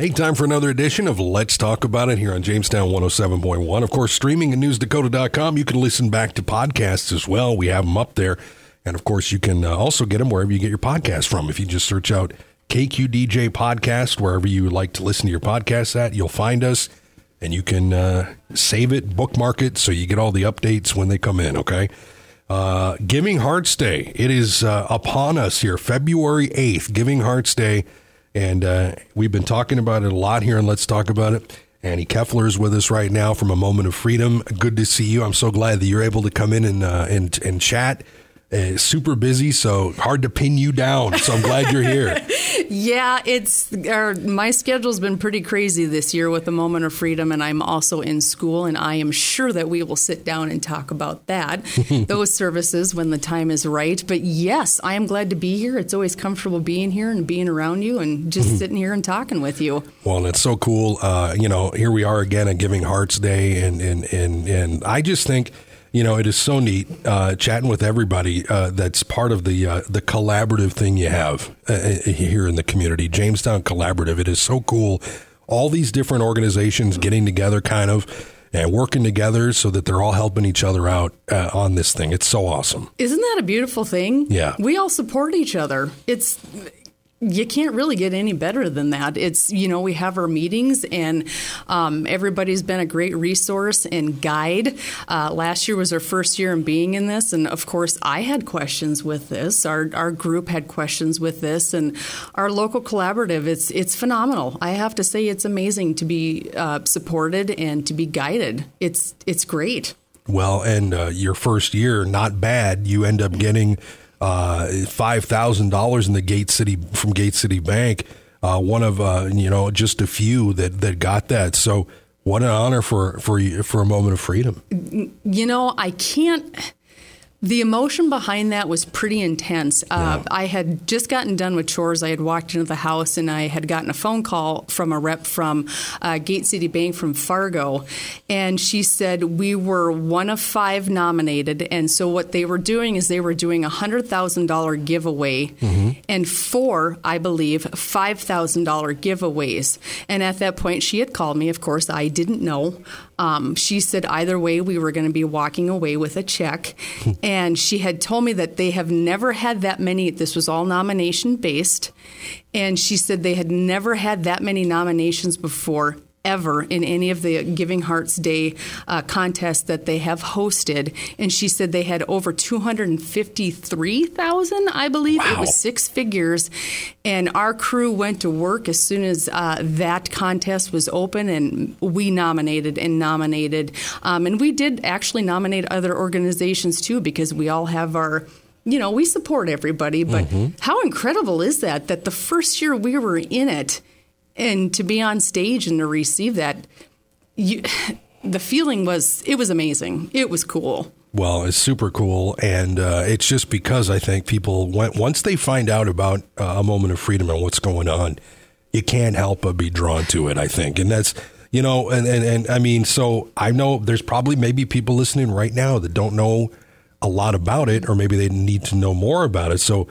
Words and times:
Hey, 0.00 0.10
time 0.10 0.36
for 0.36 0.44
another 0.44 0.70
edition 0.70 1.08
of 1.08 1.18
Let's 1.18 1.58
Talk 1.58 1.82
About 1.82 2.08
It 2.08 2.18
here 2.18 2.32
on 2.32 2.40
Jamestown 2.40 2.88
107.1. 2.90 3.82
Of 3.82 3.90
course, 3.90 4.12
streaming 4.12 4.52
at 4.52 4.60
newsdakota.com. 4.60 5.58
You 5.58 5.64
can 5.64 5.80
listen 5.80 6.08
back 6.08 6.34
to 6.34 6.42
podcasts 6.44 7.12
as 7.12 7.26
well. 7.26 7.56
We 7.56 7.66
have 7.66 7.84
them 7.84 7.96
up 7.96 8.14
there. 8.14 8.38
And 8.84 8.94
of 8.94 9.02
course, 9.02 9.32
you 9.32 9.40
can 9.40 9.64
uh, 9.64 9.76
also 9.76 10.06
get 10.06 10.18
them 10.18 10.30
wherever 10.30 10.52
you 10.52 10.60
get 10.60 10.68
your 10.68 10.78
podcast 10.78 11.26
from. 11.26 11.50
If 11.50 11.58
you 11.58 11.66
just 11.66 11.84
search 11.84 12.12
out 12.12 12.32
KQDJ 12.68 13.48
Podcast, 13.48 14.20
wherever 14.20 14.46
you 14.46 14.70
like 14.70 14.92
to 14.92 15.02
listen 15.02 15.26
to 15.26 15.32
your 15.32 15.40
podcasts 15.40 15.96
at, 15.96 16.14
you'll 16.14 16.28
find 16.28 16.62
us 16.62 16.88
and 17.40 17.52
you 17.52 17.64
can 17.64 17.92
uh, 17.92 18.36
save 18.54 18.92
it, 18.92 19.16
bookmark 19.16 19.60
it, 19.62 19.78
so 19.78 19.90
you 19.90 20.06
get 20.06 20.20
all 20.20 20.30
the 20.30 20.42
updates 20.42 20.94
when 20.94 21.08
they 21.08 21.18
come 21.18 21.40
in, 21.40 21.56
okay? 21.56 21.88
Uh, 22.48 22.96
Giving 23.04 23.38
Hearts 23.38 23.74
Day. 23.74 24.12
It 24.14 24.30
is 24.30 24.62
uh, 24.62 24.86
upon 24.88 25.38
us 25.38 25.62
here, 25.62 25.76
February 25.76 26.50
8th, 26.50 26.92
Giving 26.92 27.22
Hearts 27.22 27.52
Day. 27.52 27.84
And 28.38 28.64
uh, 28.64 28.94
we've 29.16 29.32
been 29.32 29.42
talking 29.42 29.80
about 29.80 30.04
it 30.04 30.12
a 30.12 30.16
lot 30.16 30.44
here, 30.44 30.58
and 30.58 30.64
let's 30.64 30.86
talk 30.86 31.10
about 31.10 31.32
it. 31.32 31.58
Annie 31.82 32.06
Keffeler 32.06 32.46
is 32.46 32.56
with 32.56 32.72
us 32.72 32.88
right 32.88 33.10
now 33.10 33.34
from 33.34 33.50
A 33.50 33.56
Moment 33.56 33.88
of 33.88 33.96
Freedom. 33.96 34.42
Good 34.42 34.76
to 34.76 34.86
see 34.86 35.06
you. 35.06 35.24
I'm 35.24 35.32
so 35.32 35.50
glad 35.50 35.80
that 35.80 35.86
you're 35.86 36.04
able 36.04 36.22
to 36.22 36.30
come 36.30 36.52
in 36.52 36.64
and, 36.64 36.84
uh, 36.84 37.08
and, 37.10 37.36
and 37.42 37.60
chat 37.60 38.04
uh, 38.50 38.78
super 38.78 39.14
busy, 39.14 39.52
so 39.52 39.92
hard 39.92 40.22
to 40.22 40.30
pin 40.30 40.56
you 40.56 40.72
down. 40.72 41.18
So 41.18 41.34
I'm 41.34 41.42
glad 41.42 41.70
you're 41.70 41.82
here. 41.82 42.26
yeah, 42.70 43.20
it's 43.26 43.70
our, 43.86 44.14
my 44.14 44.52
schedule's 44.52 45.00
been 45.00 45.18
pretty 45.18 45.42
crazy 45.42 45.84
this 45.84 46.14
year 46.14 46.30
with 46.30 46.46
the 46.46 46.50
moment 46.50 46.86
of 46.86 46.94
freedom, 46.94 47.30
and 47.30 47.42
I'm 47.42 47.60
also 47.60 48.00
in 48.00 48.22
school, 48.22 48.64
and 48.64 48.78
I 48.78 48.94
am 48.94 49.10
sure 49.10 49.52
that 49.52 49.68
we 49.68 49.82
will 49.82 49.96
sit 49.96 50.24
down 50.24 50.50
and 50.50 50.62
talk 50.62 50.90
about 50.90 51.26
that, 51.26 51.62
those 52.08 52.32
services 52.32 52.94
when 52.94 53.10
the 53.10 53.18
time 53.18 53.50
is 53.50 53.66
right. 53.66 54.02
But 54.06 54.22
yes, 54.22 54.80
I 54.82 54.94
am 54.94 55.06
glad 55.06 55.28
to 55.28 55.36
be 55.36 55.58
here. 55.58 55.76
It's 55.76 55.92
always 55.92 56.16
comfortable 56.16 56.60
being 56.60 56.90
here 56.90 57.10
and 57.10 57.26
being 57.26 57.50
around 57.50 57.82
you, 57.82 57.98
and 57.98 58.32
just 58.32 58.48
mm-hmm. 58.48 58.56
sitting 58.56 58.76
here 58.78 58.94
and 58.94 59.04
talking 59.04 59.42
with 59.42 59.60
you. 59.60 59.84
Well, 60.04 60.24
it's 60.24 60.40
so 60.40 60.56
cool. 60.56 60.96
Uh, 61.02 61.34
you 61.38 61.50
know, 61.50 61.70
here 61.72 61.90
we 61.90 62.02
are 62.02 62.20
again 62.20 62.48
at 62.48 62.56
Giving 62.56 62.84
Hearts 62.84 63.18
Day, 63.18 63.62
and 63.62 63.82
and 63.82 64.04
and 64.10 64.48
and 64.48 64.84
I 64.84 65.02
just 65.02 65.26
think 65.26 65.50
you 65.92 66.04
know, 66.04 66.16
it 66.16 66.26
is 66.26 66.36
so 66.36 66.60
neat 66.60 66.86
uh, 67.04 67.34
chatting 67.36 67.68
with 67.68 67.82
everybody 67.82 68.46
uh, 68.48 68.70
that's 68.70 69.02
part 69.02 69.32
of 69.32 69.44
the 69.44 69.66
uh, 69.66 69.82
the 69.88 70.02
collaborative 70.02 70.72
thing 70.72 70.96
you 70.96 71.08
have 71.08 71.54
uh, 71.68 71.72
uh, 71.72 72.10
here 72.10 72.46
in 72.46 72.56
the 72.56 72.62
community. 72.62 73.08
Jamestown 73.08 73.62
Collaborative. 73.62 74.18
It 74.18 74.28
is 74.28 74.40
so 74.40 74.60
cool. 74.60 75.02
All 75.46 75.70
these 75.70 75.90
different 75.90 76.22
organizations 76.22 76.98
getting 76.98 77.24
together, 77.24 77.60
kind 77.60 77.90
of. 77.90 78.34
And 78.50 78.72
working 78.72 79.04
together 79.04 79.52
so 79.52 79.68
that 79.68 79.84
they're 79.84 80.00
all 80.00 80.12
helping 80.12 80.46
each 80.46 80.64
other 80.64 80.88
out 80.88 81.12
uh, 81.30 81.50
on 81.52 81.74
this 81.74 81.92
thing. 81.92 82.12
It's 82.12 82.26
so 82.26 82.46
awesome. 82.46 82.88
Isn't 82.96 83.20
that 83.20 83.36
a 83.40 83.42
beautiful 83.42 83.84
thing? 83.84 84.26
Yeah. 84.30 84.56
We 84.58 84.78
all 84.78 84.88
support 84.88 85.34
each 85.34 85.54
other. 85.54 85.90
It's 86.06 86.40
you 87.20 87.46
can't 87.46 87.74
really 87.74 87.96
get 87.96 88.14
any 88.14 88.32
better 88.32 88.70
than 88.70 88.90
that. 88.90 89.16
It's, 89.16 89.50
you 89.50 89.66
know, 89.66 89.80
we 89.80 89.94
have 89.94 90.18
our 90.18 90.28
meetings 90.28 90.84
and 90.84 91.24
um, 91.66 92.06
everybody's 92.06 92.62
been 92.62 92.78
a 92.78 92.86
great 92.86 93.16
resource 93.16 93.86
and 93.86 94.20
guide. 94.20 94.78
Uh, 95.08 95.32
last 95.32 95.66
year 95.66 95.76
was 95.76 95.92
our 95.92 96.00
first 96.00 96.38
year 96.38 96.52
in 96.52 96.62
being 96.62 96.94
in 96.94 97.08
this. 97.08 97.32
And 97.32 97.48
of 97.48 97.66
course, 97.66 97.98
I 98.02 98.22
had 98.22 98.46
questions 98.46 99.02
with 99.02 99.30
this. 99.30 99.66
Our, 99.66 99.90
our 99.94 100.12
group 100.12 100.48
had 100.48 100.68
questions 100.68 101.18
with 101.18 101.40
this. 101.40 101.74
And 101.74 101.96
our 102.36 102.50
local 102.50 102.80
collaborative, 102.80 103.46
it's, 103.46 103.70
it's 103.72 103.96
phenomenal. 103.96 104.56
I 104.60 104.70
have 104.70 104.94
to 104.96 105.04
say, 105.04 105.26
it's 105.26 105.44
amazing 105.44 105.96
to 105.96 106.04
be 106.04 106.50
uh, 106.56 106.80
supported 106.84 107.50
and 107.50 107.84
to 107.88 107.94
be 107.94 108.06
guided. 108.06 108.64
It's, 108.78 109.16
it's 109.26 109.44
great. 109.44 109.94
Well, 110.28 110.62
and 110.62 110.94
uh, 110.94 111.06
your 111.06 111.34
first 111.34 111.74
year, 111.74 112.04
not 112.04 112.40
bad. 112.40 112.86
You 112.86 113.04
end 113.04 113.22
up 113.22 113.32
getting 113.32 113.78
uh, 114.20 114.68
five 114.86 115.24
thousand 115.24 115.70
dollars 115.70 116.08
in 116.08 116.14
the 116.14 116.22
Gate 116.22 116.50
City 116.50 116.76
from 116.92 117.12
Gate 117.12 117.34
City 117.34 117.60
Bank. 117.60 118.04
Uh, 118.42 118.60
one 118.60 118.82
of 118.82 119.00
uh, 119.00 119.28
you 119.32 119.50
know 119.50 119.70
just 119.70 120.00
a 120.00 120.06
few 120.06 120.52
that 120.54 120.80
that 120.80 120.98
got 120.98 121.28
that. 121.28 121.54
So 121.54 121.86
what 122.22 122.42
an 122.42 122.48
honor 122.48 122.82
for 122.82 123.18
for 123.20 123.40
for 123.62 123.80
a 123.80 123.86
moment 123.86 124.12
of 124.12 124.20
freedom. 124.20 124.62
You 125.24 125.46
know, 125.46 125.74
I 125.78 125.92
can't. 125.92 126.74
The 127.40 127.60
emotion 127.60 128.10
behind 128.10 128.50
that 128.50 128.68
was 128.68 128.84
pretty 128.84 129.20
intense. 129.20 129.84
Uh, 129.84 130.18
yeah. 130.18 130.22
I 130.28 130.46
had 130.46 130.88
just 130.88 131.08
gotten 131.08 131.36
done 131.36 131.54
with 131.54 131.68
chores. 131.68 132.02
I 132.02 132.08
had 132.08 132.20
walked 132.20 132.54
into 132.54 132.64
the 132.64 132.74
house 132.74 133.16
and 133.16 133.30
I 133.30 133.46
had 133.46 133.68
gotten 133.68 133.88
a 133.88 133.94
phone 133.94 134.24
call 134.24 134.64
from 134.66 134.92
a 134.92 134.98
rep 134.98 135.24
from 135.24 135.68
uh, 136.02 136.18
Gate 136.18 136.46
City 136.46 136.66
Bank 136.66 136.96
from 136.96 137.14
Fargo. 137.14 137.86
And 138.28 138.60
she 138.60 138.82
said, 138.82 139.22
We 139.22 139.54
were 139.54 139.92
one 139.92 140.30
of 140.30 140.40
five 140.40 140.90
nominated. 140.90 141.62
And 141.70 141.88
so 141.88 142.08
what 142.08 142.32
they 142.32 142.44
were 142.44 142.58
doing 142.58 142.96
is 142.96 143.06
they 143.06 143.20
were 143.20 143.34
doing 143.34 143.64
a 143.64 143.70
$100,000 143.70 144.84
giveaway 144.84 145.46
mm-hmm. 145.46 146.00
and 146.08 146.28
four, 146.28 146.98
I 147.04 147.18
believe, 147.18 147.62
$5,000 147.62 148.64
giveaways. 148.96 149.78
And 150.08 150.24
at 150.24 150.38
that 150.38 150.56
point, 150.56 150.82
she 150.82 150.98
had 150.98 151.14
called 151.14 151.36
me. 151.36 151.48
Of 151.50 151.60
course, 151.60 151.88
I 151.88 152.08
didn't 152.08 152.42
know. 152.42 152.82
Um, 153.18 153.54
she 153.54 153.80
said 153.80 154.06
either 154.06 154.38
way, 154.38 154.60
we 154.60 154.78
were 154.78 154.92
going 154.92 155.06
to 155.06 155.12
be 155.12 155.24
walking 155.24 155.68
away 155.68 155.96
with 155.96 156.16
a 156.16 156.22
check. 156.22 156.74
and 157.22 157.58
she 157.58 157.78
had 157.78 158.00
told 158.00 158.24
me 158.24 158.32
that 158.34 158.56
they 158.56 158.70
have 158.70 158.90
never 158.90 159.32
had 159.32 159.62
that 159.62 159.80
many, 159.80 160.10
this 160.10 160.36
was 160.36 160.48
all 160.48 160.64
nomination 160.64 161.36
based. 161.36 161.92
And 162.54 162.78
she 162.78 162.96
said 162.96 163.22
they 163.22 163.34
had 163.34 163.50
never 163.50 163.96
had 163.96 164.24
that 164.24 164.42
many 164.42 164.64
nominations 164.64 165.36
before 165.36 165.96
ever 166.24 166.62
in 166.62 166.84
any 166.84 167.10
of 167.10 167.22
the 167.22 167.42
Giving 167.42 167.82
Hearts 167.82 168.14
Day 168.16 168.54
uh, 168.86 169.02
contests 169.02 169.62
that 169.62 169.86
they 169.86 169.98
have 169.98 170.22
hosted. 170.22 170.94
And 171.18 171.32
she 171.32 171.48
said 171.48 171.72
they 171.72 171.82
had 171.84 172.02
over 172.08 172.32
253,000, 172.32 174.68
I 174.68 174.88
believe. 174.88 175.18
Wow. 175.18 175.32
It 175.32 175.40
was 175.40 175.56
six 175.56 175.88
figures. 175.88 176.50
And 177.04 177.30
our 177.34 177.52
crew 177.54 177.92
went 177.92 178.20
to 178.22 178.30
work 178.30 178.68
as 178.68 178.82
soon 178.82 179.04
as 179.04 179.28
uh, 179.32 179.58
that 179.60 180.10
contest 180.10 180.72
was 180.72 180.88
open, 180.90 181.28
and 181.28 181.76
we 181.80 182.10
nominated 182.10 182.78
and 182.78 182.98
nominated. 182.98 183.70
Um, 184.02 184.26
and 184.26 184.40
we 184.40 184.50
did 184.52 184.84
actually 184.84 185.22
nominate 185.22 185.66
other 185.70 185.96
organizations 185.96 186.80
too, 186.80 187.00
because 187.00 187.32
we 187.32 187.48
all 187.48 187.66
have 187.66 187.94
our 187.96 188.26
you 188.64 188.78
know, 188.78 188.90
we 188.90 189.06
support 189.06 189.48
everybody, 189.48 190.04
but 190.04 190.26
mm-hmm. 190.26 190.48
how 190.60 190.82
incredible 190.82 191.40
is 191.40 191.60
that? 191.60 191.88
That 191.88 192.04
the 192.04 192.10
first 192.10 192.60
year 192.60 192.76
we 192.76 192.98
were 192.98 193.16
in 193.16 193.48
it, 193.48 193.80
and 194.38 194.72
to 194.74 194.82
be 194.82 195.02
on 195.02 195.20
stage 195.20 195.66
and 195.66 195.78
to 195.80 195.86
receive 195.86 196.36
that, 196.36 196.66
you, 197.34 197.62
the 198.24 198.38
feeling 198.38 198.84
was 198.84 199.22
it 199.26 199.34
was 199.34 199.50
amazing. 199.50 200.10
It 200.14 200.30
was 200.30 200.44
cool. 200.44 200.92
Well, 201.12 201.44
it's 201.44 201.56
super 201.56 201.90
cool, 201.90 202.36
and 202.42 202.78
uh, 202.78 203.02
it's 203.06 203.26
just 203.26 203.48
because 203.48 203.88
I 203.88 203.98
think 203.98 204.26
people 204.26 204.70
went, 204.70 204.96
once 204.96 205.22
they 205.22 205.36
find 205.36 205.70
out 205.70 205.88
about 205.88 206.20
uh, 206.36 206.56
a 206.58 206.62
moment 206.62 206.92
of 206.92 207.00
freedom 207.00 207.30
and 207.30 207.40
what's 207.40 207.58
going 207.58 207.88
on, 207.88 208.18
you 208.72 208.82
can't 208.82 209.16
help 209.16 209.40
but 209.40 209.56
be 209.56 209.70
drawn 209.70 210.04
to 210.06 210.28
it. 210.28 210.36
I 210.36 210.46
think, 210.48 210.78
and 210.78 210.90
that's 210.90 211.14
you 211.50 211.62
know, 211.62 211.88
and 211.88 212.06
and, 212.06 212.24
and 212.24 212.50
I 212.50 212.58
mean, 212.58 212.84
so 212.84 213.30
I 213.36 213.52
know 213.52 213.78
there's 213.78 214.02
probably 214.02 214.36
maybe 214.36 214.66
people 214.66 214.96
listening 214.96 215.30
right 215.30 215.52
now 215.52 215.78
that 215.78 215.94
don't 215.94 216.14
know 216.14 216.50
a 217.00 217.08
lot 217.08 217.34
about 217.34 217.70
it, 217.70 217.88
or 217.88 217.94
maybe 217.94 218.16
they 218.16 218.28
need 218.28 218.64
to 218.66 218.76
know 218.76 218.92
more 218.92 219.24
about 219.24 219.50
it. 219.50 219.58
So 219.58 219.88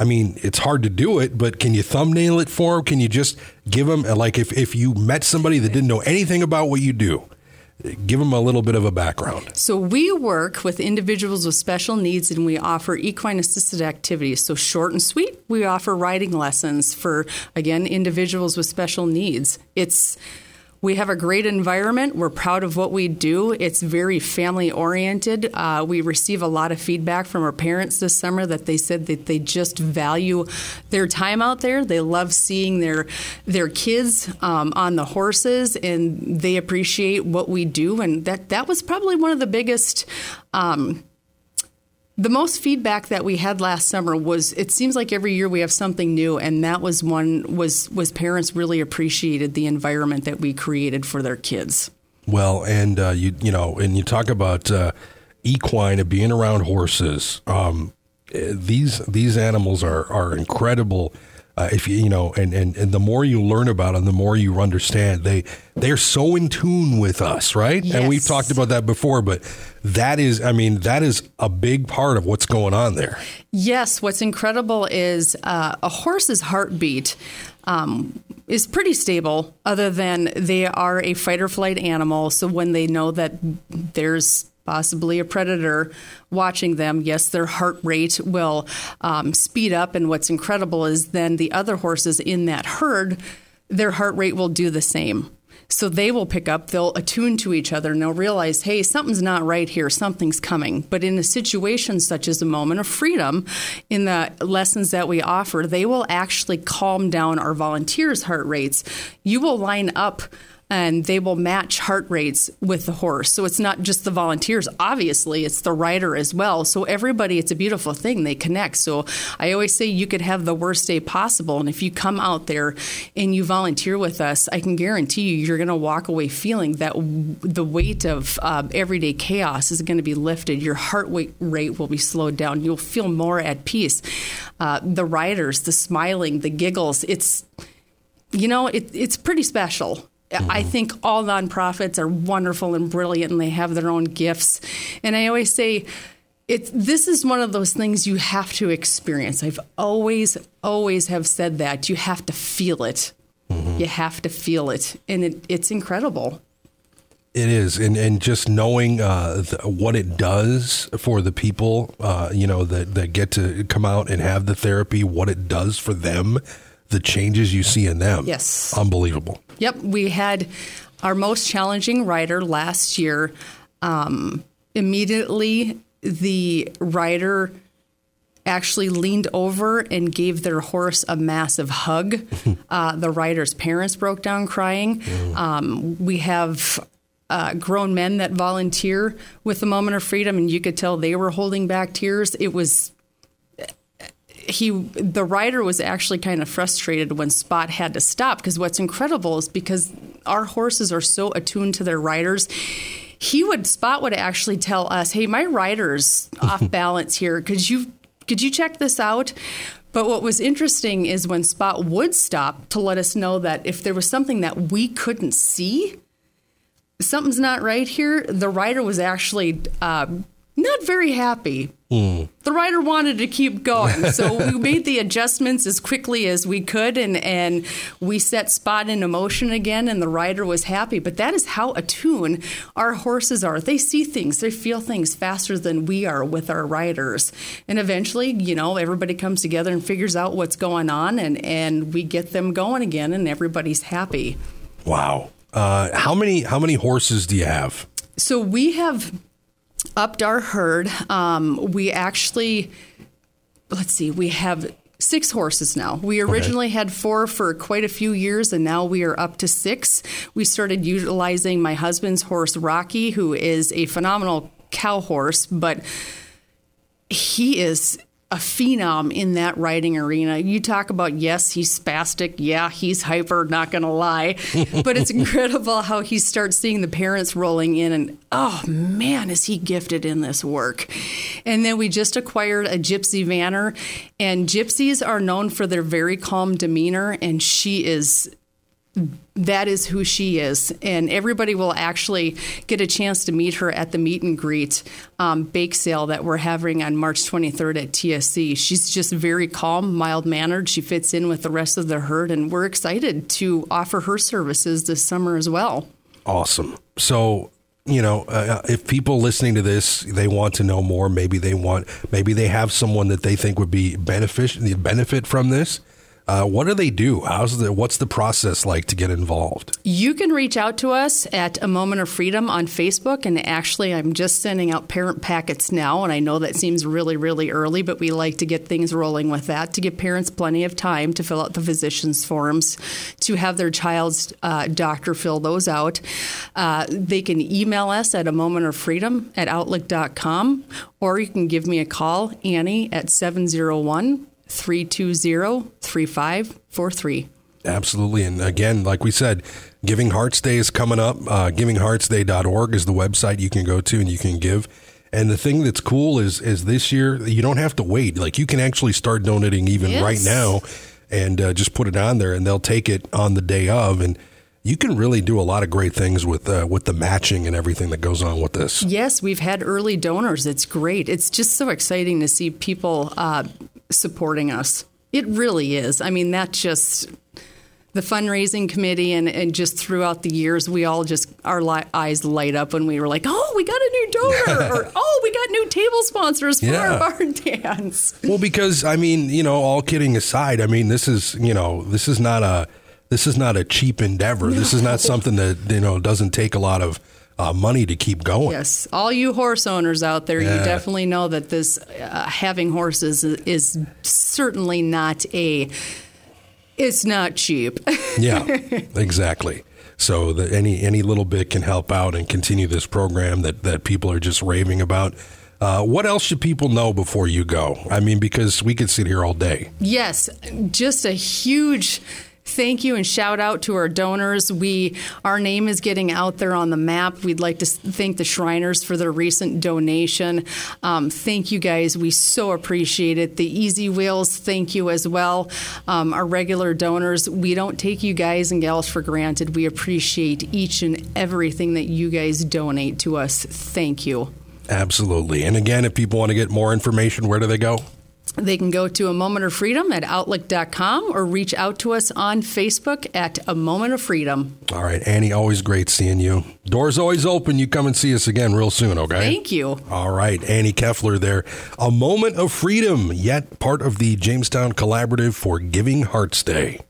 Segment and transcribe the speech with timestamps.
[0.00, 2.84] I mean, it's hard to do it, but can you thumbnail it for them?
[2.86, 3.38] Can you just
[3.68, 6.94] give them, like, if, if you met somebody that didn't know anything about what you
[6.94, 7.28] do,
[8.06, 9.56] give them a little bit of a background.
[9.56, 14.42] So, we work with individuals with special needs and we offer equine assisted activities.
[14.44, 19.58] So, short and sweet, we offer riding lessons for, again, individuals with special needs.
[19.76, 20.16] It's
[20.82, 22.16] we have a great environment.
[22.16, 23.52] We're proud of what we do.
[23.52, 25.50] It's very family oriented.
[25.52, 29.06] Uh, we receive a lot of feedback from our parents this summer that they said
[29.06, 30.46] that they just value
[30.88, 31.84] their time out there.
[31.84, 33.06] They love seeing their
[33.44, 38.00] their kids um, on the horses, and they appreciate what we do.
[38.00, 40.06] And that that was probably one of the biggest.
[40.54, 41.04] Um,
[42.20, 45.60] the most feedback that we had last summer was it seems like every year we
[45.60, 50.38] have something new and that was one was was parents really appreciated the environment that
[50.38, 51.90] we created for their kids.
[52.26, 54.92] Well, and uh, you you know, and you talk about uh,
[55.44, 57.40] equine and being around horses.
[57.46, 57.94] Um,
[58.32, 61.14] these these animals are are incredible
[61.60, 64.12] uh, if you you know, and, and and the more you learn about them, the
[64.12, 67.84] more you understand they they're so in tune with us, right?
[67.84, 67.94] Yes.
[67.94, 69.42] And we've talked about that before, but
[69.84, 73.18] that is, I mean, that is a big part of what's going on there.
[73.50, 77.16] Yes, what's incredible is uh, a horse's heartbeat
[77.64, 82.30] um, is pretty stable, other than they are a fight or flight animal.
[82.30, 83.34] So when they know that
[83.70, 85.90] there's possibly a predator
[86.30, 88.68] watching them, yes, their heart rate will
[89.00, 89.96] um, speed up.
[89.96, 93.20] And what's incredible is then the other horses in that herd,
[93.68, 95.28] their heart rate will do the same.
[95.66, 99.22] So they will pick up, they'll attune to each other, and they'll realize, hey, something's
[99.22, 100.82] not right here, something's coming.
[100.82, 103.46] But in a situation such as a moment of freedom,
[103.88, 108.84] in the lessons that we offer, they will actually calm down our volunteers' heart rates.
[109.24, 110.22] You will line up
[110.70, 113.32] and they will match heart rates with the horse.
[113.32, 116.64] So it's not just the volunteers, obviously, it's the rider as well.
[116.64, 118.22] So everybody, it's a beautiful thing.
[118.22, 118.76] They connect.
[118.76, 119.04] So
[119.38, 121.58] I always say you could have the worst day possible.
[121.58, 122.76] And if you come out there
[123.16, 126.74] and you volunteer with us, I can guarantee you, you're going to walk away feeling
[126.74, 130.62] that w- the weight of uh, everyday chaos is going to be lifted.
[130.62, 131.08] Your heart
[131.40, 132.62] rate will be slowed down.
[132.62, 134.02] You'll feel more at peace.
[134.60, 137.44] Uh, the riders, the smiling, the giggles, it's,
[138.30, 140.09] you know, it, it's pretty special.
[140.30, 140.50] Mm-hmm.
[140.50, 144.60] I think all nonprofits are wonderful and brilliant, and they have their own gifts.
[145.02, 145.86] And I always say,
[146.46, 149.42] it, this is one of those things you have to experience.
[149.42, 153.12] I've always, always have said that you have to feel it.
[153.50, 153.78] Mm-hmm.
[153.78, 156.40] You have to feel it, and it, it's incredible.
[157.32, 162.30] It is, and and just knowing uh, the, what it does for the people, uh,
[162.32, 165.78] you know, that that get to come out and have the therapy, what it does
[165.78, 166.38] for them,
[166.90, 168.24] the changes you see in them.
[168.26, 169.42] Yes, unbelievable.
[169.58, 170.46] Yep, we had
[171.02, 173.32] our most challenging rider last year.
[173.82, 174.44] Um,
[174.74, 177.52] immediately, the rider
[178.46, 182.26] actually leaned over and gave their horse a massive hug.
[182.70, 185.02] uh, the rider's parents broke down crying.
[185.34, 186.84] Um, we have
[187.28, 191.14] uh, grown men that volunteer with the moment of freedom, and you could tell they
[191.16, 192.34] were holding back tears.
[192.36, 192.92] It was
[194.50, 198.78] he the rider was actually kind of frustrated when Spot had to stop because what's
[198.78, 199.92] incredible is because
[200.26, 202.48] our horses are so attuned to their riders.
[203.18, 207.40] He would Spot would actually tell us, "Hey, my rider's off balance here.
[207.40, 207.92] Could you
[208.26, 209.32] could you check this out?"
[209.92, 213.82] But what was interesting is when Spot would stop to let us know that if
[213.82, 215.96] there was something that we couldn't see,
[217.00, 218.22] something's not right here.
[218.28, 220.06] The rider was actually uh,
[220.62, 221.70] not very happy.
[221.90, 222.28] Mm.
[222.44, 226.60] The rider wanted to keep going, so we made the adjustments as quickly as we
[226.60, 227.66] could, and and
[228.00, 231.00] we set Spot into motion again, and the rider was happy.
[231.00, 232.44] But that is how attuned
[232.76, 233.60] our horses are.
[233.60, 237.32] They see things, they feel things faster than we are with our riders,
[237.66, 241.92] and eventually, you know, everybody comes together and figures out what's going on, and and
[241.92, 244.36] we get them going again, and everybody's happy.
[244.84, 245.30] Wow.
[245.52, 247.86] Uh, how many how many horses do you have?
[248.16, 249.12] So we have
[249.96, 250.88] upped our herd.
[251.08, 252.70] Um, we actually,
[253.70, 255.96] let's see, we have six horses now.
[255.96, 256.74] We originally okay.
[256.74, 260.02] had four for quite a few years, and now we are up to six.
[260.34, 265.80] We started utilizing my husband's horse, Rocky, who is a phenomenal cow horse, but
[267.08, 267.98] he is
[268.32, 270.38] a phenom in that writing arena.
[270.38, 272.34] You talk about, yes, he's spastic.
[272.38, 274.36] Yeah, he's hyper, not going to lie.
[274.84, 279.46] but it's incredible how he starts seeing the parents rolling in and, oh man, is
[279.46, 280.86] he gifted in this work.
[281.44, 283.76] And then we just acquired a Gypsy Vanner,
[284.20, 288.34] and gypsies are known for their very calm demeanor, and she is
[289.34, 290.74] that is who she is.
[290.82, 294.82] And everybody will actually get a chance to meet her at the meet and greet
[295.18, 298.56] um, bake sale that we're having on March 23rd at TSC.
[298.56, 300.68] She's just very calm, mild mannered.
[300.68, 304.18] She fits in with the rest of the herd, and we're excited to offer her
[304.18, 305.88] services this summer as well.
[306.26, 306.76] Awesome.
[306.98, 307.50] So,
[307.86, 311.54] you know, uh, if people listening to this, they want to know more, maybe they
[311.54, 315.80] want, maybe they have someone that they think would be beneficial, benefit from this
[316.28, 317.22] uh, what do they do?
[317.22, 319.78] How's the what's the process like to get involved?
[319.82, 323.92] You can reach out to us at a moment of freedom on Facebook, and actually,
[323.92, 327.82] I'm just sending out parent packets now, and I know that seems really really early,
[327.82, 331.12] but we like to get things rolling with that to give parents plenty of time
[331.14, 332.76] to fill out the physician's forms,
[333.20, 336.00] to have their child's uh, doctor fill those out.
[336.54, 340.64] Uh, they can email us at a moment of freedom at outlook.com,
[341.00, 347.28] or you can give me a call, Annie at 701 320 3543.
[347.64, 348.22] Absolutely.
[348.24, 349.42] And again, like we said,
[349.84, 351.16] Giving Hearts Day is coming up.
[351.16, 354.66] Uh, GivingHeartsDay.org is the website you can go to and you can give.
[355.12, 358.16] And the thing that's cool is is this year you don't have to wait.
[358.16, 360.02] Like you can actually start donating even yes.
[360.02, 360.60] right now.
[361.10, 364.00] and uh, just put it on there, and they'll take it on the day of,
[364.00, 364.16] and
[364.62, 367.56] you can really do a lot of great things with uh, with the matching and
[367.56, 368.82] everything that goes on with this.
[368.82, 370.46] Yes, we've had early donors.
[370.46, 371.08] It's great.
[371.08, 373.44] It's just so exciting to see people uh,
[373.90, 374.84] supporting us.
[375.12, 376.00] It really is.
[376.00, 377.08] I mean, that just
[377.92, 382.24] the fundraising committee and, and just throughout the years, we all just our li- eyes
[382.24, 385.32] light up when we were like, "Oh, we got a new donor," or "Oh, we
[385.32, 386.92] got new table sponsors for Yeah.
[386.92, 391.08] our barn dance." Well, because I mean, you know, all kidding aside, I mean, this
[391.08, 392.68] is you know, this is not a
[393.10, 394.50] this is not a cheap endeavor.
[394.50, 396.98] This is not something that you know doesn't take a lot of
[397.38, 398.50] uh, money to keep going.
[398.52, 400.58] Yes, all you horse owners out there, Yeah.
[400.58, 405.68] you definitely know that this uh, having horses is, is certainly not a.
[406.76, 407.78] It's not cheap.
[408.18, 408.44] yeah,
[408.94, 409.64] exactly.
[409.98, 413.84] So that any any little bit can help out and continue this program that that
[413.84, 415.14] people are just raving about.
[415.60, 417.76] Uh, what else should people know before you go?
[417.90, 419.68] I mean, because we could sit here all day.
[419.78, 420.30] Yes,
[420.70, 422.00] just a huge
[422.50, 424.52] thank you and shout out to our donors.
[424.52, 427.22] We our name is getting out there on the map.
[427.24, 430.44] We'd like to thank the Shriners for their recent donation.
[430.82, 431.96] Um, thank you guys.
[431.96, 433.36] We so appreciate it.
[433.36, 435.50] The Easy Wheels, thank you as well.
[435.86, 439.56] Um, our regular donors, we don't take you guys and gals for granted.
[439.56, 443.44] We appreciate each and everything that you guys donate to us.
[443.44, 444.32] Thank you.
[444.68, 445.42] Absolutely.
[445.44, 447.78] And again, if people want to get more information, where do they go?
[448.36, 452.10] They can go to a moment of freedom at outlook.com or reach out to us
[452.12, 454.56] on Facebook at a moment of freedom.
[454.72, 456.44] All right, Annie, always great seeing you.
[456.64, 457.58] Doors always open.
[457.58, 459.18] You come and see us again real soon, okay?
[459.18, 459.80] Thank you.
[459.90, 461.44] All right, Annie Keffeler there.
[461.78, 466.80] A moment of freedom, yet part of the Jamestown Collaborative for Giving Hearts Day.